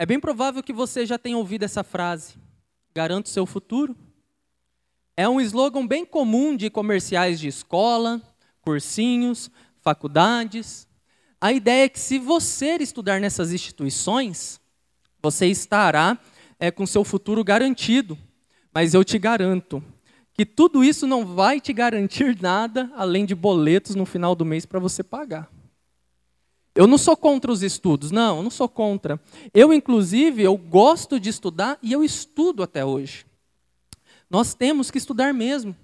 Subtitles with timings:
[0.00, 2.36] É bem provável que você já tenha ouvido essa frase:
[2.94, 3.94] garanto seu futuro.
[5.14, 8.18] É um slogan bem comum de comerciais de escola,
[8.62, 9.50] cursinhos,
[9.82, 10.88] faculdades.
[11.38, 14.58] A ideia é que se você estudar nessas instituições,
[15.22, 16.18] você estará
[16.58, 18.16] é, com seu futuro garantido.
[18.72, 19.84] Mas eu te garanto
[20.32, 24.64] que tudo isso não vai te garantir nada além de boletos no final do mês
[24.64, 25.59] para você pagar.
[26.74, 29.20] Eu não sou contra os estudos, não, eu não sou contra.
[29.52, 33.26] Eu, inclusive, eu gosto de estudar e eu estudo até hoje.
[34.30, 35.74] Nós temos que estudar mesmo.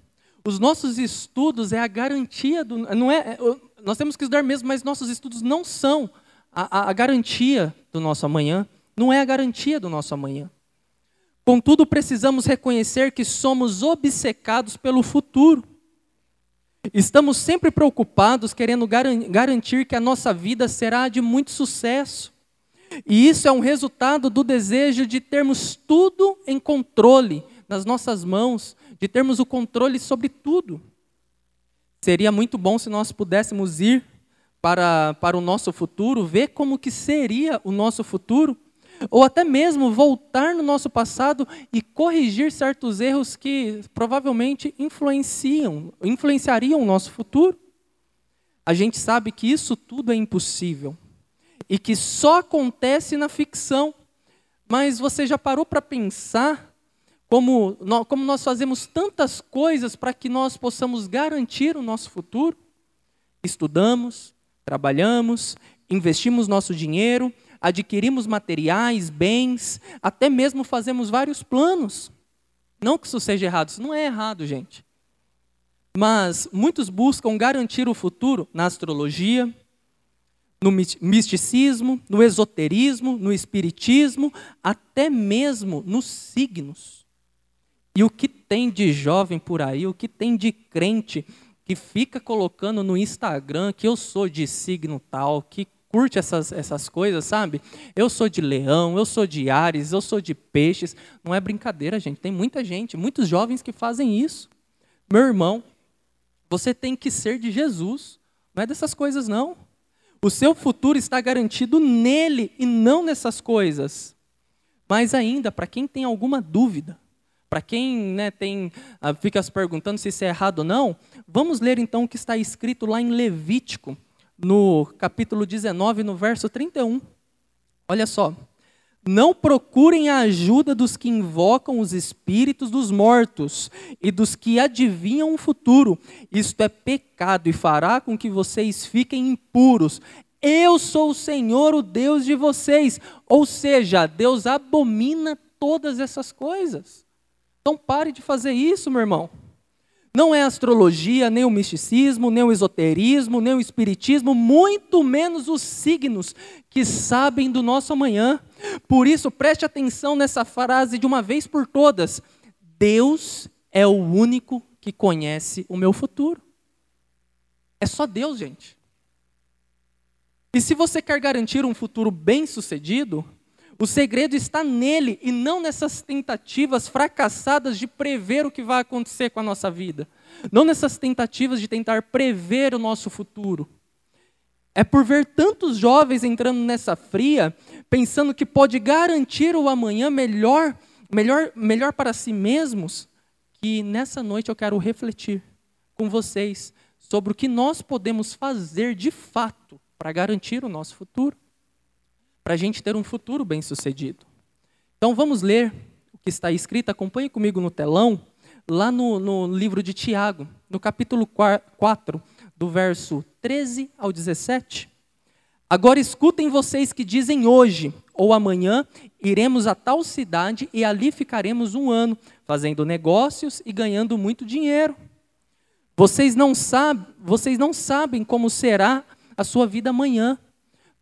[0.45, 2.77] Os nossos estudos é a garantia do.
[2.95, 3.37] Não é, é
[3.83, 6.09] nós temos que estudar mesmo, mas nossos estudos não são
[6.51, 8.65] a, a, a garantia do nosso amanhã.
[8.95, 10.49] Não é a garantia do nosso amanhã.
[11.45, 15.63] Contudo, precisamos reconhecer que somos obcecados pelo futuro.
[16.93, 22.33] Estamos sempre preocupados, querendo garantir que a nossa vida será de muito sucesso.
[23.05, 28.75] E isso é um resultado do desejo de termos tudo em controle, nas nossas mãos,
[28.99, 30.81] de termos o controle sobre tudo.
[32.01, 34.03] Seria muito bom se nós pudéssemos ir
[34.61, 38.57] para, para o nosso futuro, ver como que seria o nosso futuro,
[39.09, 46.81] ou até mesmo voltar no nosso passado e corrigir certos erros que provavelmente influenciam, influenciariam
[46.81, 47.57] o nosso futuro.
[48.65, 50.97] A gente sabe que isso tudo é impossível
[51.69, 53.93] e que só acontece na ficção.
[54.69, 56.73] Mas você já parou para pensar
[57.29, 62.57] como, como nós fazemos tantas coisas para que nós possamos garantir o nosso futuro?
[63.43, 64.33] Estudamos,
[64.65, 65.55] trabalhamos,
[65.89, 67.33] investimos nosso dinheiro,
[67.67, 72.11] adquirimos materiais, bens, até mesmo fazemos vários planos.
[72.81, 74.85] Não que isso seja errado, isso não é errado, gente.
[75.95, 79.53] Mas muitos buscam garantir o futuro na astrologia,
[80.61, 87.05] no misticismo, no esoterismo, no espiritismo, até mesmo nos signos.
[87.95, 91.25] E o que tem de jovem por aí, o que tem de crente
[91.65, 96.89] que fica colocando no Instagram que eu sou de signo tal, que curte essas, essas
[96.89, 97.61] coisas, sabe?
[97.95, 100.95] Eu sou de leão, eu sou de ares, eu sou de peixes.
[101.23, 102.19] Não é brincadeira, gente.
[102.19, 104.49] Tem muita gente, muitos jovens que fazem isso.
[105.11, 105.63] Meu irmão,
[106.49, 108.19] você tem que ser de Jesus.
[108.53, 109.57] Não é dessas coisas, não.
[110.21, 114.15] O seu futuro está garantido nele e não nessas coisas.
[114.89, 116.97] Mas ainda, para quem tem alguma dúvida,
[117.49, 120.95] para quem né, tem, ah, fica se perguntando se isso é errado ou não,
[121.27, 123.97] vamos ler então o que está escrito lá em Levítico,
[124.37, 127.01] no capítulo 19, no verso 31.
[127.87, 128.33] Olha só.
[129.07, 133.71] Não procurem a ajuda dos que invocam os espíritos dos mortos
[134.01, 135.97] e dos que adivinham o futuro.
[136.29, 140.01] Isto é pecado e fará com que vocês fiquem impuros.
[140.41, 142.99] Eu sou o Senhor, o Deus de vocês.
[143.25, 147.05] Ou seja, Deus abomina todas essas coisas.
[147.61, 149.29] Então pare de fazer isso, meu irmão.
[150.15, 155.61] Não é astrologia, nem o misticismo, nem o esoterismo, nem o espiritismo, muito menos os
[155.61, 156.33] signos
[156.69, 158.39] que sabem do nosso amanhã.
[158.87, 162.21] Por isso, preste atenção nessa frase de uma vez por todas:
[162.59, 166.41] Deus é o único que conhece o meu futuro.
[167.79, 168.75] É só Deus, gente.
[170.53, 173.23] E se você quer garantir um futuro bem-sucedido,
[173.79, 179.29] o segredo está nele e não nessas tentativas fracassadas de prever o que vai acontecer
[179.29, 180.07] com a nossa vida.
[180.51, 183.69] Não nessas tentativas de tentar prever o nosso futuro.
[184.73, 187.55] É por ver tantos jovens entrando nessa fria,
[187.89, 190.75] pensando que pode garantir o amanhã melhor,
[191.13, 193.07] melhor, melhor para si mesmos,
[193.61, 195.43] que nessa noite eu quero refletir
[195.93, 201.35] com vocês sobre o que nós podemos fazer de fato para garantir o nosso futuro
[202.47, 204.25] para a gente ter um futuro bem-sucedido.
[204.97, 205.69] Então vamos ler
[206.13, 208.21] o que está escrito, acompanhe comigo no telão,
[208.71, 212.23] lá no, no livro de Tiago, no capítulo 4,
[212.55, 214.89] do verso 13 ao 17.
[215.69, 218.87] Agora escutem vocês que dizem hoje ou amanhã
[219.21, 224.95] iremos a tal cidade e ali ficaremos um ano, fazendo negócios e ganhando muito dinheiro.
[225.97, 229.03] Vocês não, sabem, vocês não sabem como será
[229.35, 230.39] a sua vida amanhã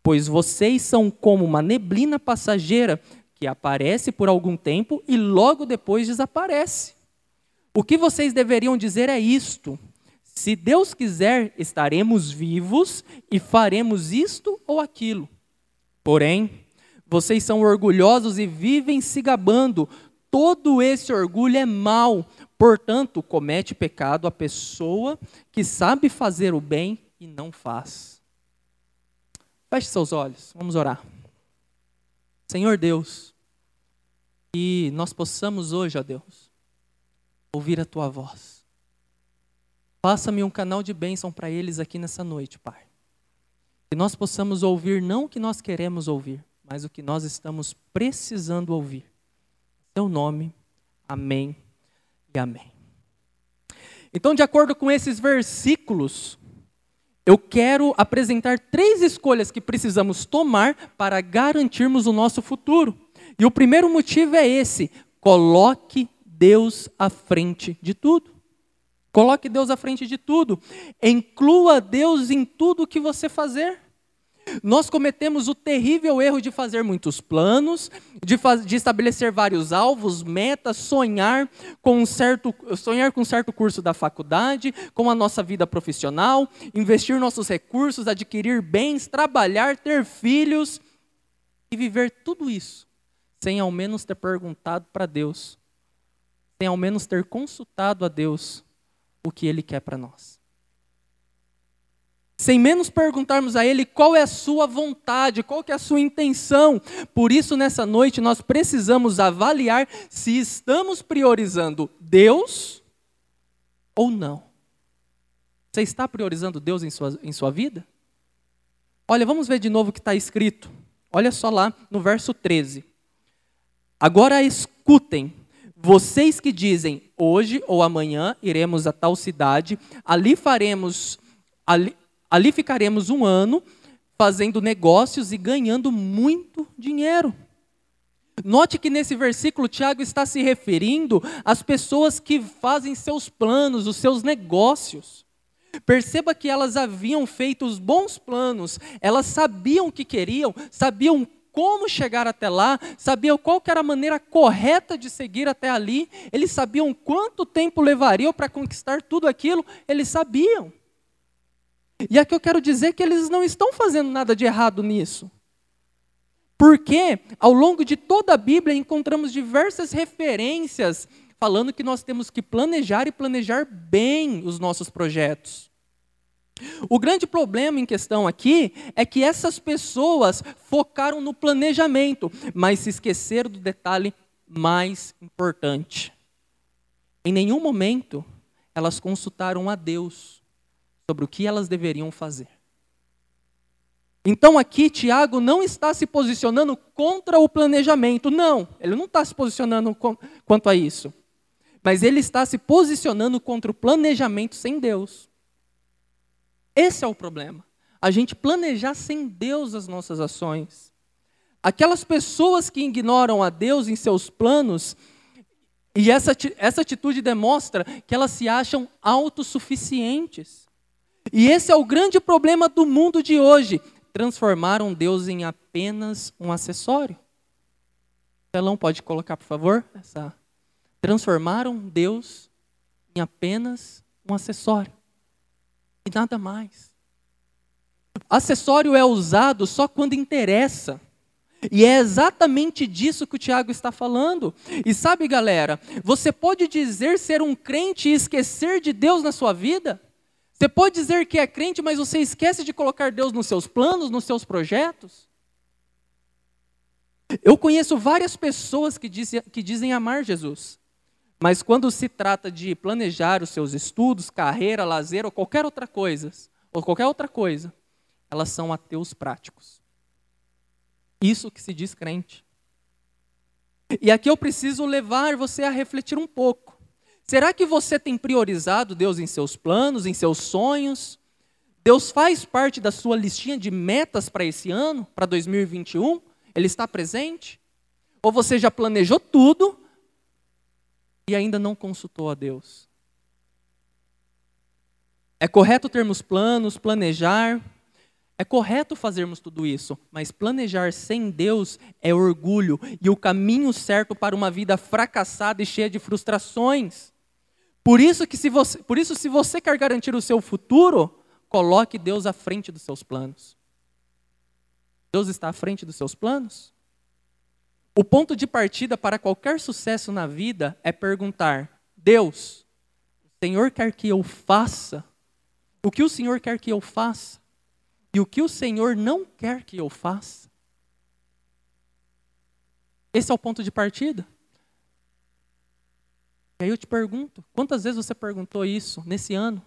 [0.06, 3.02] pois vocês são como uma neblina passageira
[3.34, 6.94] que aparece por algum tempo e logo depois desaparece.
[7.74, 9.76] O que vocês deveriam dizer é isto:
[10.22, 15.28] se Deus quiser, estaremos vivos e faremos isto ou aquilo.
[16.04, 16.52] Porém,
[17.04, 19.88] vocês são orgulhosos e vivem se gabando.
[20.30, 22.24] Todo esse orgulho é mau.
[22.56, 25.18] Portanto, comete pecado a pessoa
[25.50, 28.15] que sabe fazer o bem e não faz.
[29.68, 31.04] Feche seus olhos, vamos orar.
[32.46, 33.34] Senhor Deus,
[34.52, 36.50] que nós possamos hoje, ó Deus,
[37.52, 38.64] ouvir a tua voz.
[40.00, 42.86] Faça-me um canal de bênção para eles aqui nessa noite, Pai.
[43.90, 47.74] Que nós possamos ouvir não o que nós queremos ouvir, mas o que nós estamos
[47.92, 49.10] precisando ouvir.
[49.96, 50.54] Seu nome,
[51.08, 51.56] amém
[52.32, 52.72] e amém.
[54.12, 56.38] Então, de acordo com esses versículos,
[57.26, 62.96] eu quero apresentar três escolhas que precisamos tomar para garantirmos o nosso futuro.
[63.36, 64.88] E o primeiro motivo é esse:
[65.20, 68.30] coloque Deus à frente de tudo.
[69.10, 70.60] Coloque Deus à frente de tudo.
[71.02, 73.80] Inclua Deus em tudo que você fazer.
[74.62, 77.90] Nós cometemos o terrível erro de fazer muitos planos,
[78.24, 81.50] de, faz, de, estabelecer vários alvos, metas, sonhar
[81.82, 86.48] com um certo, sonhar com um certo curso da faculdade, com a nossa vida profissional,
[86.74, 90.80] investir nossos recursos, adquirir bens, trabalhar, ter filhos
[91.70, 92.86] e viver tudo isso
[93.42, 95.58] sem ao menos ter perguntado para Deus,
[96.58, 98.64] sem ao menos ter consultado a Deus
[99.24, 100.35] o que Ele quer para nós
[102.36, 106.80] sem menos perguntarmos a Ele qual é a sua vontade, qual é a sua intenção.
[107.14, 112.82] Por isso, nessa noite, nós precisamos avaliar se estamos priorizando Deus
[113.94, 114.44] ou não.
[115.72, 117.86] Você está priorizando Deus em sua, em sua vida?
[119.08, 120.70] Olha, vamos ver de novo o que está escrito.
[121.12, 122.84] Olha só lá no verso 13.
[123.98, 125.32] Agora escutem,
[125.74, 131.18] vocês que dizem, hoje ou amanhã iremos a tal cidade, ali faremos.
[131.66, 131.96] Ali,
[132.30, 133.62] Ali ficaremos um ano
[134.18, 137.34] fazendo negócios e ganhando muito dinheiro.
[138.44, 143.96] Note que nesse versículo Tiago está se referindo às pessoas que fazem seus planos, os
[143.96, 145.24] seus negócios.
[145.84, 151.88] Perceba que elas haviam feito os bons planos, elas sabiam o que queriam, sabiam como
[151.88, 156.92] chegar até lá, sabiam qual era a maneira correta de seguir até ali, eles sabiam
[156.92, 160.70] quanto tempo levariam para conquistar tudo aquilo, eles sabiam.
[162.10, 165.30] E aqui eu quero dizer que eles não estão fazendo nada de errado nisso.
[166.58, 171.08] Porque ao longo de toda a Bíblia encontramos diversas referências
[171.38, 175.70] falando que nós temos que planejar e planejar bem os nossos projetos.
[176.88, 182.88] O grande problema em questão aqui é que essas pessoas focaram no planejamento, mas se
[182.88, 184.14] esqueceram do detalhe
[184.48, 186.12] mais importante.
[187.24, 188.24] Em nenhum momento
[188.74, 190.35] elas consultaram a Deus
[191.08, 192.48] sobre o que elas deveriam fazer.
[194.24, 199.32] Então aqui Tiago não está se posicionando contra o planejamento, não, ele não está se
[199.32, 199.96] posicionando
[200.44, 201.14] quanto a isso.
[201.80, 205.30] Mas ele está se posicionando contra o planejamento sem Deus.
[206.74, 207.64] Esse é o problema.
[208.02, 210.92] A gente planejar sem Deus as nossas ações.
[211.62, 214.96] Aquelas pessoas que ignoram a Deus em seus planos,
[215.94, 220.65] e essa, essa atitude demonstra que elas se acham autossuficientes.
[221.32, 223.80] E esse é o grande problema do mundo de hoje.
[224.12, 227.16] Transformaram Deus em apenas um acessório.
[228.52, 229.84] Telão pode colocar, por favor?
[229.94, 230.34] Essa.
[231.00, 232.50] Transformaram Deus
[233.14, 234.92] em apenas um acessório.
[236.06, 236.92] E nada mais.
[238.30, 241.00] Acessório é usado só quando interessa.
[241.70, 244.54] E é exatamente disso que o Tiago está falando.
[244.84, 249.52] E sabe, galera, você pode dizer ser um crente e esquecer de Deus na sua
[249.52, 250.00] vida?
[250.58, 254.08] Você pode dizer que é crente, mas você esquece de colocar Deus nos seus planos,
[254.08, 255.28] nos seus projetos?
[257.42, 260.78] Eu conheço várias pessoas que dizem, que dizem amar Jesus,
[261.42, 266.32] mas quando se trata de planejar os seus estudos, carreira, lazer ou qualquer outra coisa,
[266.72, 267.72] ou qualquer outra coisa,
[268.30, 269.82] elas são ateus práticos.
[271.20, 272.44] Isso que se diz crente.
[274.00, 276.75] E aqui eu preciso levar você a refletir um pouco.
[277.28, 281.18] Será que você tem priorizado Deus em seus planos, em seus sonhos?
[281.82, 286.20] Deus faz parte da sua listinha de metas para esse ano, para 2021?
[286.54, 287.60] Ele está presente?
[288.22, 289.78] Ou você já planejou tudo
[291.28, 292.88] e ainda não consultou a Deus?
[295.40, 297.60] É correto termos planos, planejar,
[298.38, 304.14] é correto fazermos tudo isso, mas planejar sem Deus é orgulho e o caminho certo
[304.14, 307.15] para uma vida fracassada e cheia de frustrações.
[307.86, 311.96] Por isso que se você, por isso se você quer garantir o seu futuro, coloque
[311.96, 313.56] Deus à frente dos seus planos.
[315.12, 316.74] Deus está à frente dos seus planos?
[317.96, 322.66] O ponto de partida para qualquer sucesso na vida é perguntar: Deus,
[323.24, 325.04] o Senhor quer que eu faça
[325.80, 327.40] o que o Senhor quer que eu faça
[328.12, 330.50] e o que o Senhor não quer que eu faça?
[333.14, 334.26] Esse é o ponto de partida.
[336.58, 339.62] E aí eu te pergunto, quantas vezes você perguntou isso nesse ano?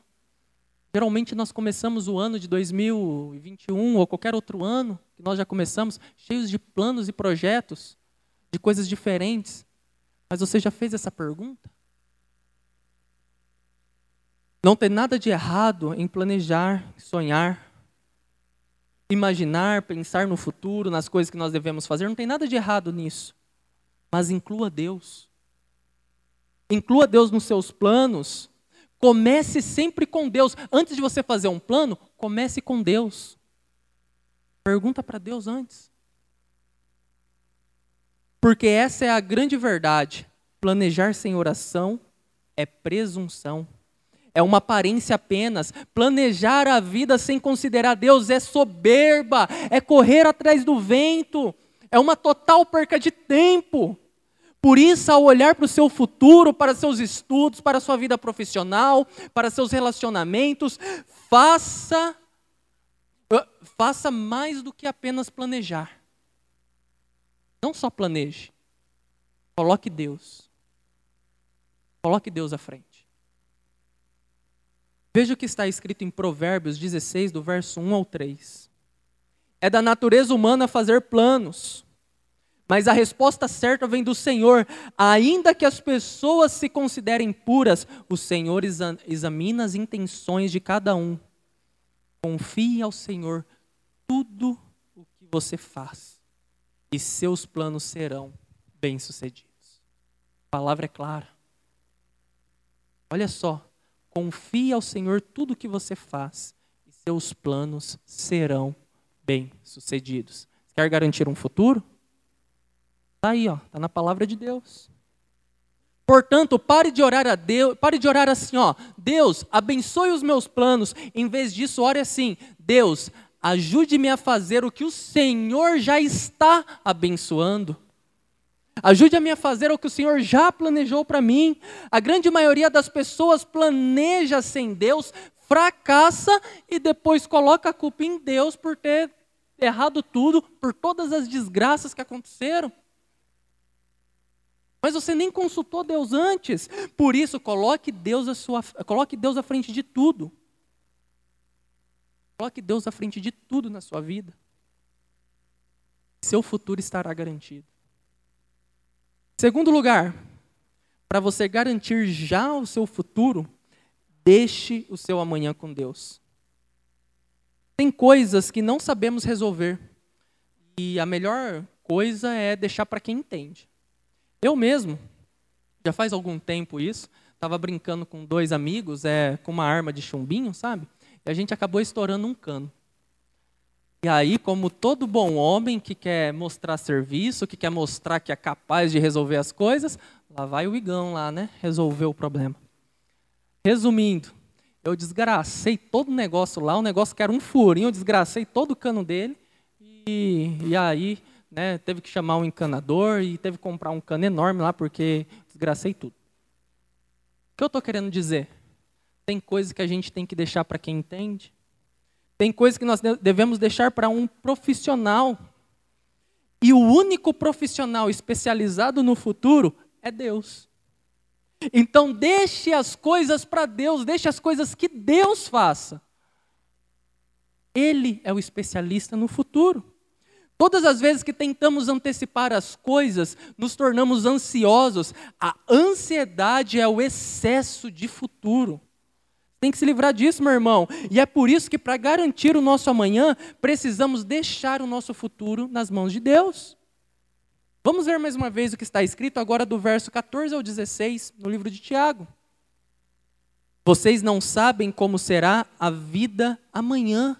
[0.93, 5.99] Geralmente nós começamos o ano de 2021 ou qualquer outro ano que nós já começamos
[6.17, 7.95] cheios de planos e projetos,
[8.51, 9.63] de coisas diferentes.
[10.27, 11.69] Mas você já fez essa pergunta?
[14.63, 17.71] Não tem nada de errado em planejar, sonhar,
[19.11, 22.91] imaginar, pensar no futuro, nas coisas que nós devemos fazer, não tem nada de errado
[22.91, 23.35] nisso.
[24.11, 25.28] Mas inclua Deus.
[26.69, 28.49] Inclua Deus nos seus planos.
[28.99, 30.55] Comece sempre com Deus.
[30.71, 33.37] Antes de você fazer um plano, comece com Deus.
[34.63, 35.89] Pergunta para Deus antes.
[38.41, 40.27] Porque essa é a grande verdade.
[40.61, 41.99] Planejar sem oração
[42.55, 43.67] é presunção.
[44.33, 45.73] É uma aparência apenas.
[45.93, 51.53] Planejar a vida sem considerar Deus é soberba, é correr atrás do vento,
[51.91, 53.97] é uma total perca de tempo.
[54.61, 58.17] Por isso, ao olhar para o seu futuro, para seus estudos, para a sua vida
[58.17, 60.77] profissional, para seus relacionamentos,
[61.29, 62.15] faça
[63.77, 66.01] faça mais do que apenas planejar.
[67.61, 68.51] Não só planeje.
[69.55, 70.49] Coloque Deus.
[72.01, 73.07] Coloque Deus à frente.
[75.13, 78.69] Veja o que está escrito em Provérbios 16, do verso 1 ao 3.
[79.61, 81.85] É da natureza humana fazer planos
[82.69, 84.67] mas a resposta certa vem do Senhor.
[84.95, 91.19] Ainda que as pessoas se considerem puras, o Senhor examina as intenções de cada um.
[92.21, 93.43] Confie ao Senhor
[94.07, 94.51] tudo
[94.95, 96.21] o que você faz,
[96.91, 98.33] e seus planos serão
[98.79, 99.81] bem-sucedidos.
[100.47, 101.27] A palavra é clara.
[103.09, 103.67] Olha só,
[104.09, 106.53] confie ao Senhor tudo o que você faz,
[106.85, 108.75] e seus planos serão
[109.23, 110.47] bem-sucedidos.
[110.75, 111.83] Quer garantir um futuro?
[113.19, 114.89] Está aí, está na palavra de Deus.
[116.07, 120.47] Portanto, pare de orar a Deus, pare de orar assim, ó, Deus, abençoe os meus
[120.47, 120.95] planos.
[121.13, 123.11] Em vez disso, ore assim, Deus,
[123.41, 127.75] ajude-me a fazer o que o Senhor já está abençoando.
[128.81, 131.59] Ajude-me a fazer o que o Senhor já planejou para mim.
[131.91, 135.13] A grande maioria das pessoas planeja sem Deus,
[135.45, 139.11] fracassa e depois coloca a culpa em Deus por ter
[139.59, 142.71] errado tudo, por todas as desgraças que aconteceram.
[144.81, 146.69] Mas você nem consultou Deus antes.
[146.95, 150.31] Por isso, coloque Deus à, sua, coloque Deus à frente de tudo.
[152.37, 154.33] Coloque Deus à frente de tudo na sua vida.
[156.21, 157.65] Seu futuro estará garantido.
[159.37, 160.15] Segundo lugar,
[161.07, 163.49] para você garantir já o seu futuro,
[164.23, 166.21] deixe o seu amanhã com Deus.
[167.75, 169.79] Tem coisas que não sabemos resolver.
[170.77, 173.68] E a melhor coisa é deixar para quem entende.
[174.41, 174.97] Eu mesmo,
[175.85, 180.01] já faz algum tempo isso, estava brincando com dois amigos, é, com uma arma de
[180.01, 180.87] chumbinho, sabe?
[181.25, 182.71] E a gente acabou estourando um cano.
[184.01, 188.35] E aí, como todo bom homem que quer mostrar serviço, que quer mostrar que é
[188.35, 191.49] capaz de resolver as coisas, lá vai o Igão lá, né?
[191.61, 192.55] Resolver o problema.
[193.65, 194.29] Resumindo,
[194.83, 198.71] eu desgracei todo o negócio lá, o negócio que era um furinho, eu desgracei todo
[198.71, 199.35] o cano dele.
[199.81, 201.19] E, e aí
[201.51, 205.25] né, teve que chamar um encanador e teve que comprar um cano enorme lá porque
[205.47, 206.13] desgracei tudo.
[207.53, 208.47] O que eu estou querendo dizer?
[209.25, 211.53] Tem coisas que a gente tem que deixar para quem entende.
[212.37, 215.37] Tem coisas que nós devemos deixar para um profissional.
[216.61, 220.69] E o único profissional especializado no futuro é Deus.
[221.73, 226.01] Então deixe as coisas para Deus, deixe as coisas que Deus faça.
[227.75, 229.88] Ele é o especialista no futuro.
[230.59, 235.13] Todas as vezes que tentamos antecipar as coisas, nos tornamos ansiosos.
[235.39, 238.81] A ansiedade é o excesso de futuro.
[239.61, 240.85] Tem que se livrar disso, meu irmão.
[241.09, 245.69] E é por isso que, para garantir o nosso amanhã, precisamos deixar o nosso futuro
[245.71, 246.77] nas mãos de Deus.
[247.81, 251.35] Vamos ver mais uma vez o que está escrito agora do verso 14 ao 16
[251.39, 252.27] no livro de Tiago.
[253.85, 257.37] Vocês não sabem como será a vida amanhã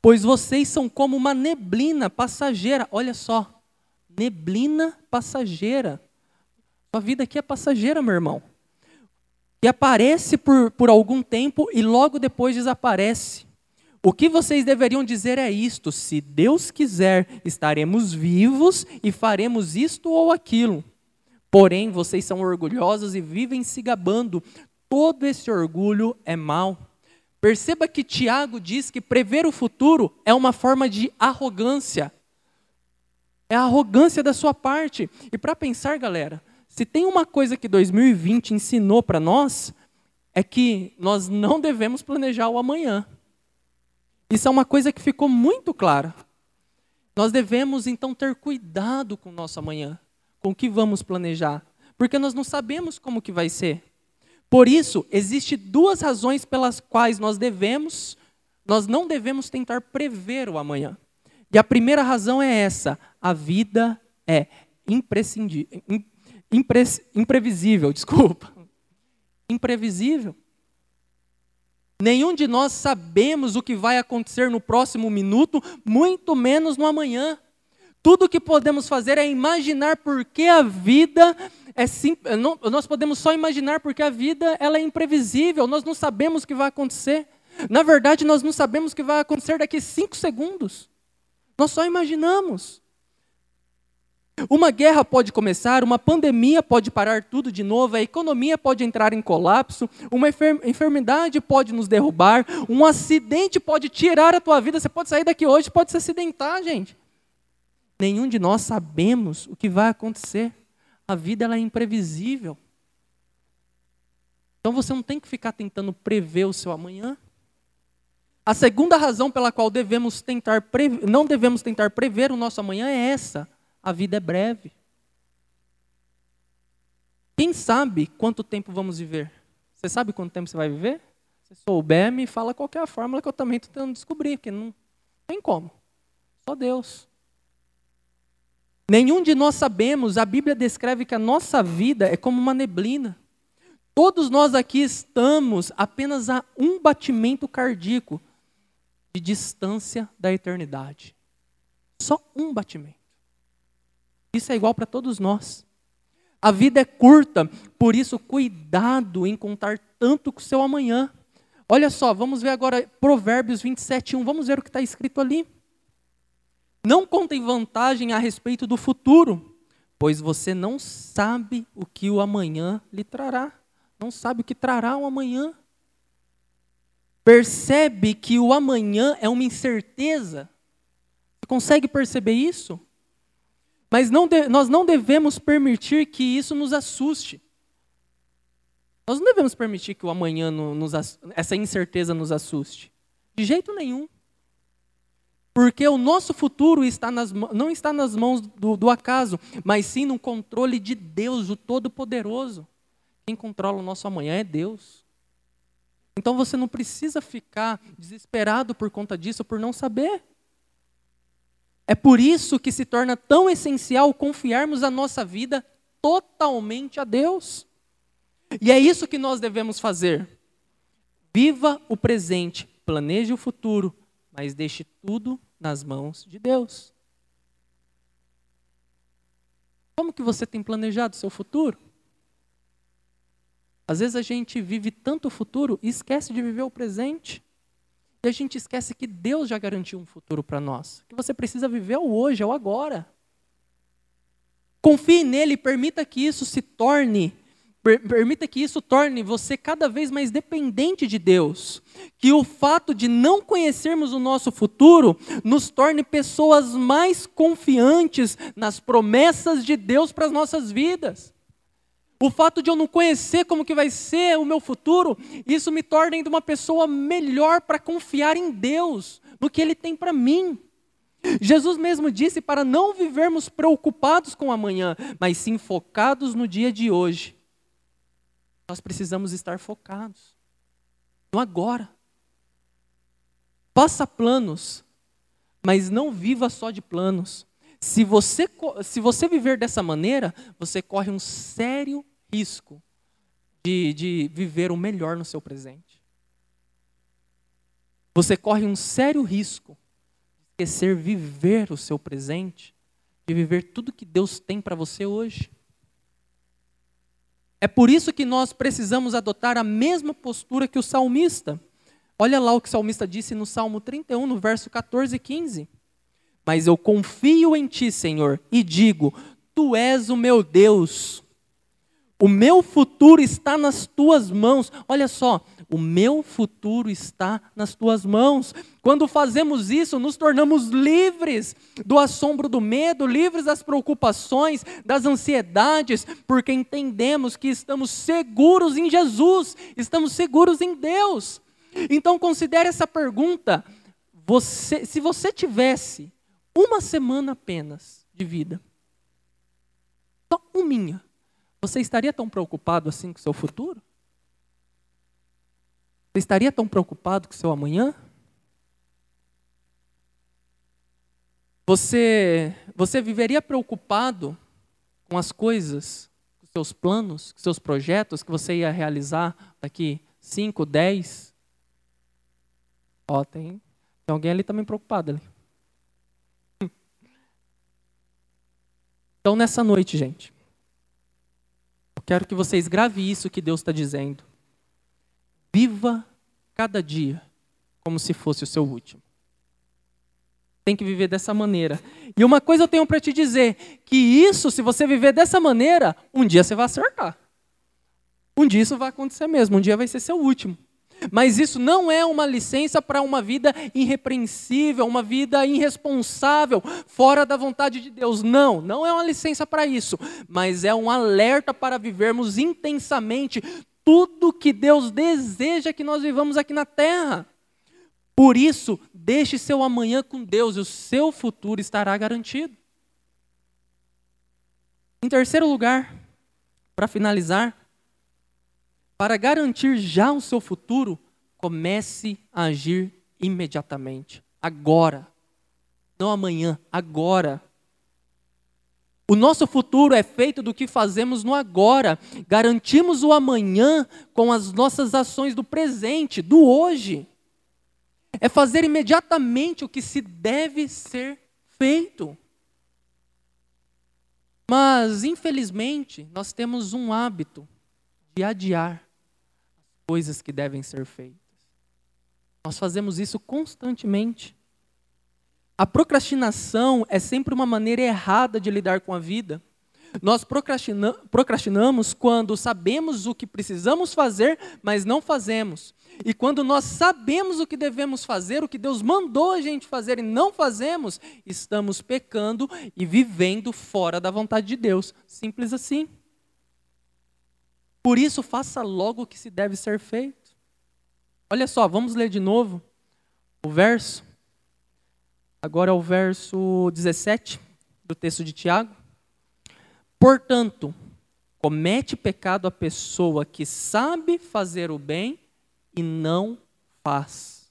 [0.00, 2.88] pois vocês são como uma neblina passageira.
[2.90, 3.62] Olha só,
[4.08, 6.00] neblina passageira.
[6.94, 8.42] Sua vida aqui é passageira, meu irmão.
[9.60, 13.46] Que aparece por, por algum tempo e logo depois desaparece.
[14.02, 20.10] O que vocês deveriam dizer é isto: se Deus quiser, estaremos vivos e faremos isto
[20.10, 20.84] ou aquilo.
[21.50, 24.42] Porém, vocês são orgulhosos e vivem se gabando.
[24.88, 26.87] Todo esse orgulho é mal.
[27.40, 32.12] Perceba que Tiago diz que prever o futuro é uma forma de arrogância.
[33.48, 35.08] É a arrogância da sua parte.
[35.32, 39.72] E para pensar, galera, se tem uma coisa que 2020 ensinou para nós,
[40.34, 43.06] é que nós não devemos planejar o amanhã.
[44.30, 46.14] Isso é uma coisa que ficou muito clara.
[47.16, 49.98] Nós devemos então ter cuidado com o nosso amanhã,
[50.40, 51.66] com o que vamos planejar,
[51.96, 53.82] porque nós não sabemos como que vai ser.
[54.50, 58.16] Por isso, existe duas razões pelas quais nós devemos,
[58.66, 60.96] nós não devemos tentar prever o amanhã.
[61.52, 64.46] E a primeira razão é essa: a vida é
[64.86, 65.82] imprescindível,
[66.50, 66.82] impre,
[67.14, 68.52] imprevisível, desculpa.
[69.50, 70.34] Imprevisível.
[72.00, 77.38] Nenhum de nós sabemos o que vai acontecer no próximo minuto, muito menos no amanhã.
[78.00, 81.36] Tudo o que podemos fazer é imaginar porque a vida
[81.78, 82.36] é simples.
[82.36, 85.68] Nós podemos só imaginar porque a vida ela é imprevisível.
[85.68, 87.28] Nós não sabemos o que vai acontecer.
[87.70, 90.90] Na verdade, nós não sabemos o que vai acontecer daqui cinco segundos.
[91.56, 92.82] Nós só imaginamos.
[94.50, 99.12] Uma guerra pode começar, uma pandemia pode parar tudo de novo, a economia pode entrar
[99.12, 104.78] em colapso, uma enfermidade pode nos derrubar, um acidente pode tirar a tua vida.
[104.80, 106.96] Você pode sair daqui hoje, pode se acidentar, gente.
[108.00, 110.52] Nenhum de nós sabemos o que vai acontecer.
[111.08, 112.56] A vida ela é imprevisível.
[114.60, 117.16] Então você não tem que ficar tentando prever o seu amanhã.
[118.44, 120.62] A segunda razão pela qual devemos tentar
[121.08, 123.48] não devemos tentar prever o nosso amanhã é essa
[123.82, 124.72] a vida é breve.
[127.36, 129.30] Quem sabe quanto tempo vamos viver?
[129.74, 131.00] Você sabe quanto tempo você vai viver?
[131.44, 134.50] Se souber, me fala qual é a fórmula que eu também estou tentando descobrir, porque
[134.50, 134.74] não
[135.26, 135.70] tem como.
[136.44, 137.08] Só Deus.
[138.90, 143.18] Nenhum de nós sabemos, a Bíblia descreve que a nossa vida é como uma neblina.
[143.94, 148.20] Todos nós aqui estamos apenas a um batimento cardíaco
[149.12, 151.14] de distância da eternidade.
[152.00, 152.96] Só um batimento.
[154.32, 155.66] Isso é igual para todos nós.
[156.40, 161.12] A vida é curta, por isso cuidado em contar tanto com o seu amanhã.
[161.68, 164.24] Olha só, vamos ver agora Provérbios 27, 1.
[164.24, 165.46] Vamos ver o que está escrito ali.
[166.88, 169.54] Não contem vantagem a respeito do futuro,
[169.98, 173.52] pois você não sabe o que o amanhã lhe trará.
[174.00, 175.52] Não sabe o que trará o amanhã.
[177.22, 180.48] Percebe que o amanhã é uma incerteza.
[181.34, 182.80] Você consegue perceber isso?
[183.90, 187.38] Mas não de, nós não devemos permitir que isso nos assuste.
[189.06, 190.94] Nós não devemos permitir que o amanhã nos,
[191.36, 192.90] essa incerteza nos assuste.
[193.34, 194.08] De jeito nenhum.
[195.60, 200.06] Porque o nosso futuro está nas, não está nas mãos do, do acaso, mas sim
[200.06, 202.64] no controle de Deus, o Todo-Poderoso.
[203.26, 205.04] Quem controla o nosso amanhã é Deus.
[206.16, 210.22] Então você não precisa ficar desesperado por conta disso, por não saber.
[211.88, 215.66] É por isso que se torna tão essencial confiarmos a nossa vida
[216.00, 217.66] totalmente a Deus.
[218.62, 220.38] E é isso que nós devemos fazer.
[221.34, 223.92] Viva o presente, planeje o futuro,
[224.30, 226.94] mas deixe tudo nas mãos de Deus.
[229.96, 231.78] Como que você tem planejado o seu futuro?
[233.86, 237.42] Às vezes a gente vive tanto o futuro e esquece de viver o presente.
[238.22, 241.04] E a gente esquece que Deus já garantiu um futuro para nós.
[241.08, 243.10] Que você precisa viver o hoje, é o agora.
[244.80, 247.34] Confie nele, permita que isso se torne,
[247.96, 251.82] permita que isso torne você cada vez mais dependente de Deus.
[252.18, 258.80] Que o fato de não conhecermos o nosso futuro nos torne pessoas mais confiantes nas
[258.80, 261.32] promessas de Deus para as nossas vidas.
[262.20, 265.84] O fato de eu não conhecer como que vai ser o meu futuro, isso me
[265.84, 270.58] torna ainda uma pessoa melhor para confiar em Deus, no que Ele tem para mim.
[271.40, 276.90] Jesus mesmo disse para não vivermos preocupados com amanhã, mas sim focados no dia de
[276.90, 277.37] hoje.
[278.68, 280.36] Nós precisamos estar focados
[281.32, 281.88] no agora.
[283.74, 284.84] Faça planos,
[285.64, 287.46] mas não viva só de planos.
[287.80, 288.48] Se você,
[288.82, 292.82] se você viver dessa maneira, você corre um sério risco
[293.64, 296.02] de, de viver o melhor no seu presente.
[298.14, 299.78] Você corre um sério risco
[300.58, 302.74] de esquecer viver o seu presente,
[303.26, 305.50] de viver tudo que Deus tem para você hoje.
[307.60, 311.60] É por isso que nós precisamos adotar a mesma postura que o salmista.
[312.18, 315.68] Olha lá o que o salmista disse no Salmo 31, no verso 14 e 15.
[316.44, 319.12] Mas eu confio em ti, Senhor, e digo:
[319.54, 321.22] Tu és o meu Deus
[322.20, 324.72] O meu futuro está nas tuas mãos.
[324.88, 328.52] Olha só, o meu futuro está nas tuas mãos.
[328.82, 331.54] Quando fazemos isso, nos tornamos livres
[331.86, 338.90] do assombro do medo, livres das preocupações, das ansiedades, porque entendemos que estamos seguros em
[338.90, 341.40] Jesus, estamos seguros em Deus.
[341.88, 343.64] Então considere essa pergunta:
[344.26, 346.12] você, se você tivesse
[346.56, 348.60] uma semana apenas de vida,
[350.32, 351.07] só uma minha,
[351.60, 353.82] você estaria tão preocupado assim com o seu futuro?
[356.12, 357.94] Você estaria tão preocupado com o seu amanhã?
[361.66, 364.36] Você, você viveria preocupado
[365.08, 370.64] com as coisas, com seus planos, com seus projetos que você ia realizar daqui 5,
[370.64, 371.34] 10?
[373.06, 373.60] Ó, tem,
[374.06, 375.20] tem alguém ali também preocupado ali.
[379.20, 380.32] Então, nessa noite, gente,
[382.08, 384.24] Quero que vocês gravem isso que Deus está dizendo.
[385.54, 386.02] Viva
[386.54, 387.20] cada dia
[387.80, 389.02] como se fosse o seu último.
[390.64, 391.78] Tem que viver dessa maneira.
[392.16, 395.94] E uma coisa eu tenho para te dizer: que isso, se você viver dessa maneira,
[396.14, 397.14] um dia você vai acertar.
[398.34, 400.56] Um dia isso vai acontecer mesmo, um dia vai ser seu último.
[401.10, 407.36] Mas isso não é uma licença para uma vida irrepreensível, uma vida irresponsável, fora da
[407.36, 408.22] vontade de Deus.
[408.22, 413.42] Não, não é uma licença para isso, mas é um alerta para vivermos intensamente
[413.84, 417.26] tudo que Deus deseja que nós vivamos aqui na terra.
[418.14, 422.56] Por isso, deixe seu amanhã com Deus e o seu futuro estará garantido.
[425.02, 425.94] Em terceiro lugar,
[426.74, 427.56] para finalizar,
[428.98, 430.98] para garantir já o seu futuro,
[431.36, 435.06] comece a agir imediatamente, agora.
[435.96, 437.40] Não amanhã, agora.
[439.08, 441.96] O nosso futuro é feito do que fazemos no agora.
[442.26, 447.06] Garantimos o amanhã com as nossas ações do presente, do hoje.
[448.20, 451.20] É fazer imediatamente o que se deve ser
[451.56, 452.18] feito.
[454.50, 457.48] Mas, infelizmente, nós temos um hábito
[458.14, 458.87] de adiar
[459.88, 461.16] coisas que devem ser feitas.
[462.44, 464.36] Nós fazemos isso constantemente.
[465.56, 469.42] A procrastinação é sempre uma maneira errada de lidar com a vida.
[470.02, 475.74] Nós procrastina procrastinamos quando sabemos o que precisamos fazer, mas não fazemos.
[476.04, 479.98] E quando nós sabemos o que devemos fazer, o que Deus mandou a gente fazer
[479.98, 482.46] e não fazemos, estamos pecando
[482.76, 484.92] e vivendo fora da vontade de Deus.
[485.06, 485.88] Simples assim.
[487.88, 490.36] Por isso, faça logo o que se deve ser feito.
[491.30, 492.60] Olha só, vamos ler de novo
[493.42, 494.04] o verso.
[495.40, 497.40] Agora é o verso 17
[497.82, 498.76] do texto de Tiago.
[499.98, 500.74] Portanto,
[501.38, 505.18] comete pecado a pessoa que sabe fazer o bem
[505.74, 506.36] e não
[506.84, 507.50] faz.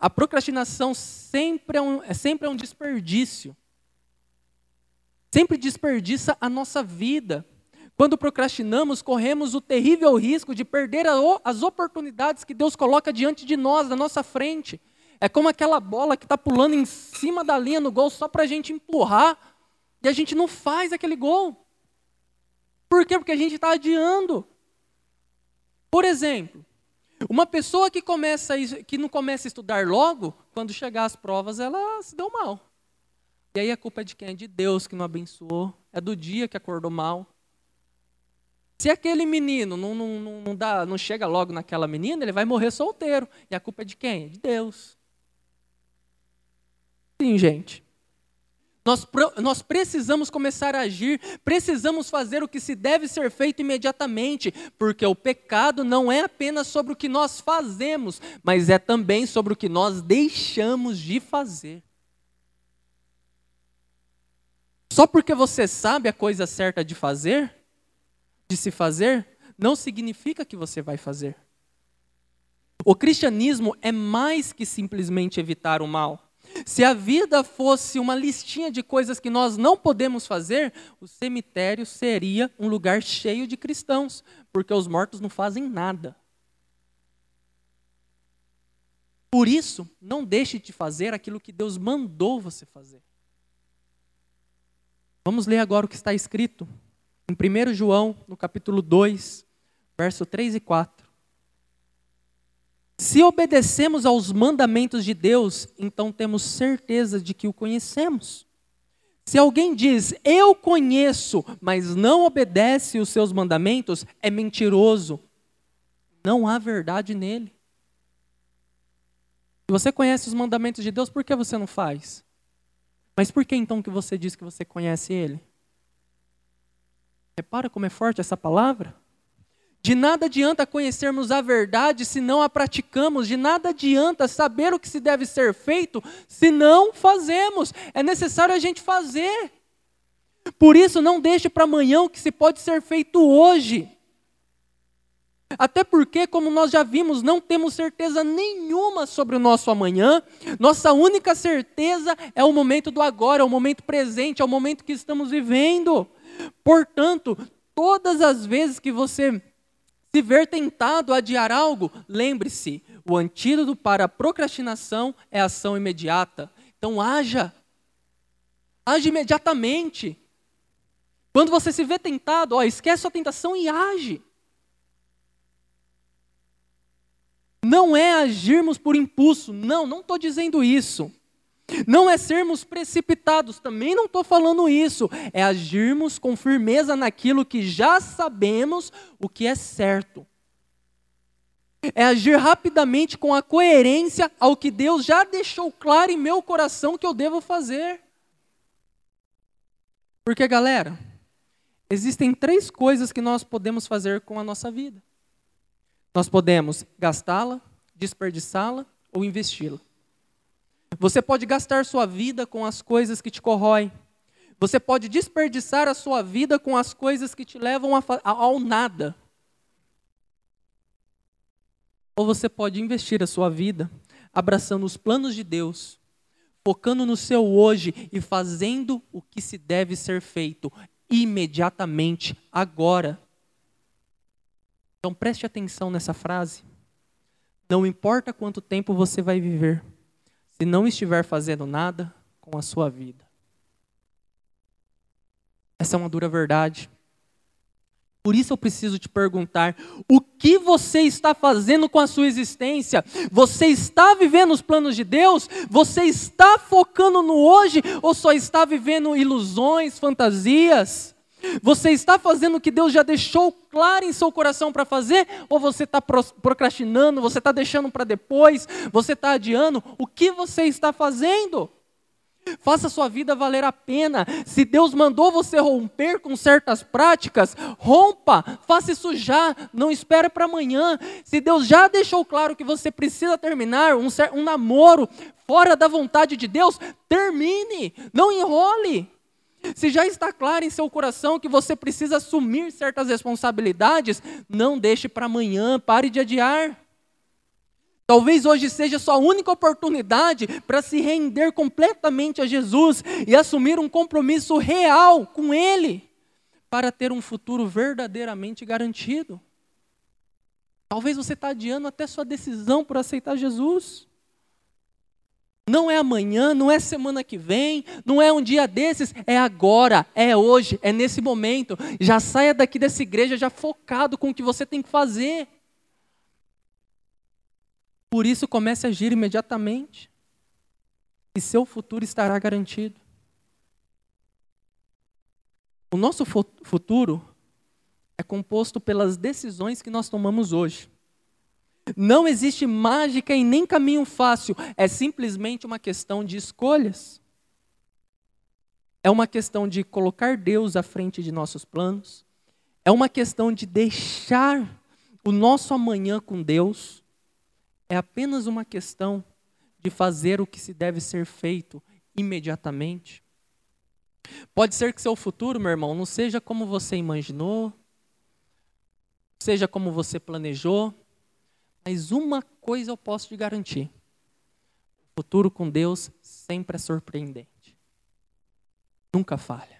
[0.00, 3.54] A procrastinação sempre é um, é sempre é um desperdício.
[5.30, 7.44] Sempre desperdiça a nossa vida.
[7.96, 11.06] Quando procrastinamos, corremos o terrível risco de perder
[11.42, 14.80] as oportunidades que Deus coloca diante de nós, na nossa frente.
[15.18, 18.42] É como aquela bola que está pulando em cima da linha no gol só para
[18.42, 19.38] a gente empurrar
[20.02, 21.66] e a gente não faz aquele gol.
[22.86, 23.18] Por quê?
[23.18, 24.46] Porque a gente está adiando.
[25.90, 26.64] Por exemplo,
[27.30, 28.54] uma pessoa que, começa,
[28.84, 32.60] que não começa a estudar logo, quando chegar às provas, ela se deu mal.
[33.54, 34.28] E aí a culpa é de quem?
[34.28, 37.26] É de Deus que não abençoou, é do dia que acordou mal.
[38.78, 42.70] Se aquele menino não, não, não, dá, não chega logo naquela menina, ele vai morrer
[42.70, 43.26] solteiro.
[43.50, 44.28] E a culpa é de quem?
[44.28, 44.98] De Deus.
[47.20, 47.86] Sim, gente.
[48.84, 49.04] Nós,
[49.38, 55.04] nós precisamos começar a agir, precisamos fazer o que se deve ser feito imediatamente, porque
[55.04, 59.56] o pecado não é apenas sobre o que nós fazemos, mas é também sobre o
[59.56, 61.82] que nós deixamos de fazer.
[64.92, 67.55] Só porque você sabe a coisa certa de fazer,
[68.48, 69.26] de se fazer,
[69.58, 71.36] não significa que você vai fazer.
[72.84, 76.22] O cristianismo é mais que simplesmente evitar o mal.
[76.64, 81.84] Se a vida fosse uma listinha de coisas que nós não podemos fazer, o cemitério
[81.84, 86.14] seria um lugar cheio de cristãos, porque os mortos não fazem nada.
[89.28, 93.02] Por isso, não deixe de fazer aquilo que Deus mandou você fazer.
[95.24, 96.68] Vamos ler agora o que está escrito
[97.28, 99.44] em 1 João, no capítulo 2,
[99.96, 101.06] verso 3 e 4.
[102.98, 108.46] Se obedecemos aos mandamentos de Deus, então temos certeza de que o conhecemos.
[109.26, 115.20] Se alguém diz, eu conheço, mas não obedece os seus mandamentos, é mentiroso.
[116.24, 117.52] Não há verdade nele.
[119.66, 122.24] Se você conhece os mandamentos de Deus, por que você não faz?
[123.16, 125.40] Mas por que então que você diz que você conhece ele?
[127.38, 128.94] Repara como é forte essa palavra?
[129.82, 134.78] De nada adianta conhecermos a verdade se não a praticamos, de nada adianta saber o
[134.80, 137.74] que se deve ser feito se não fazemos.
[137.92, 139.52] É necessário a gente fazer.
[140.58, 143.86] Por isso, não deixe para amanhã o que se pode ser feito hoje.
[145.58, 150.22] Até porque, como nós já vimos, não temos certeza nenhuma sobre o nosso amanhã.
[150.58, 154.84] Nossa única certeza é o momento do agora, é o momento presente, é o momento
[154.84, 156.08] que estamos vivendo.
[156.62, 157.36] Portanto,
[157.74, 159.42] todas as vezes que você
[160.14, 166.50] se ver tentado a adiar algo, lembre-se: o antídoto para a procrastinação é ação imediata.
[166.78, 167.52] Então, haja.
[168.84, 170.18] Age imediatamente.
[171.32, 174.22] Quando você se vê tentado, ó, esquece a tentação e age.
[177.62, 179.52] Não é agirmos por impulso.
[179.52, 181.12] Não, não estou dizendo isso.
[181.86, 185.10] Não é sermos precipitados, também não estou falando isso.
[185.32, 190.26] É agirmos com firmeza naquilo que já sabemos o que é certo.
[191.94, 196.96] É agir rapidamente com a coerência ao que Deus já deixou claro em meu coração
[196.96, 198.00] que eu devo fazer.
[200.24, 200.98] Porque, galera,
[201.90, 205.00] existem três coisas que nós podemos fazer com a nossa vida:
[206.14, 207.60] nós podemos gastá-la,
[207.94, 209.85] desperdiçá-la ou investi-la.
[210.98, 213.92] Você pode gastar sua vida com as coisas que te corroem.
[214.58, 217.90] Você pode desperdiçar a sua vida com as coisas que te levam
[218.24, 219.14] ao nada.
[222.16, 223.90] Ou você pode investir a sua vida
[224.32, 226.00] abraçando os planos de Deus,
[226.64, 230.72] focando no seu hoje e fazendo o que se deve ser feito
[231.10, 233.20] imediatamente, agora.
[234.98, 236.64] Então preste atenção nessa frase.
[237.68, 239.82] Não importa quanto tempo você vai viver
[240.58, 243.24] se não estiver fazendo nada com a sua vida.
[245.78, 246.88] Essa é uma dura verdade.
[248.22, 249.76] Por isso eu preciso te perguntar:
[250.10, 253.04] o que você está fazendo com a sua existência?
[253.30, 255.48] Você está vivendo os planos de Deus?
[255.68, 261.15] Você está focando no hoje ou só está vivendo ilusões, fantasias?
[261.62, 265.26] Você está fazendo o que Deus já deixou claro em seu coração para fazer?
[265.48, 269.82] Ou você está procrastinando, você está deixando para depois, você está adiando?
[269.98, 271.70] O que você está fazendo?
[272.60, 274.24] Faça sua vida valer a pena.
[274.44, 280.44] Se Deus mandou você romper com certas práticas, rompa, faça isso já, não espere para
[280.44, 280.98] amanhã.
[281.24, 285.08] Se Deus já deixou claro que você precisa terminar um, um namoro
[285.46, 286.78] fora da vontade de Deus,
[287.08, 289.10] termine, não enrole.
[289.74, 295.08] Se já está claro em seu coração que você precisa assumir certas responsabilidades, não deixe
[295.08, 296.78] para amanhã, pare de adiar.
[298.06, 303.88] Talvez hoje seja sua única oportunidade para se render completamente a Jesus e assumir um
[303.88, 306.08] compromisso real com Ele,
[306.70, 309.40] para ter um futuro verdadeiramente garantido.
[310.88, 314.06] Talvez você está adiando até sua decisão por aceitar Jesus.
[315.68, 320.06] Não é amanhã, não é semana que vem, não é um dia desses, é agora,
[320.14, 321.76] é hoje, é nesse momento.
[322.00, 325.48] Já saia daqui dessa igreja já focado com o que você tem que fazer.
[328.08, 330.08] Por isso comece a agir imediatamente.
[331.34, 333.00] E seu futuro estará garantido.
[335.92, 337.28] O nosso futuro
[338.16, 340.88] é composto pelas decisões que nós tomamos hoje.
[341.94, 347.20] Não existe mágica e nem caminho fácil, é simplesmente uma questão de escolhas.
[349.02, 352.24] É uma questão de colocar Deus à frente de nossos planos.
[352.84, 354.80] É uma questão de deixar
[355.24, 357.04] o nosso amanhã com Deus.
[357.88, 359.24] É apenas uma questão
[359.78, 361.80] de fazer o que se deve ser feito
[362.16, 363.22] imediatamente.
[364.52, 367.72] Pode ser que seu futuro, meu irmão, não seja como você imaginou,
[369.38, 370.92] seja como você planejou,
[371.86, 373.88] mas uma coisa eu posso te garantir:
[375.12, 377.78] o futuro com Deus sempre é surpreendente.
[379.14, 379.75] Nunca falha.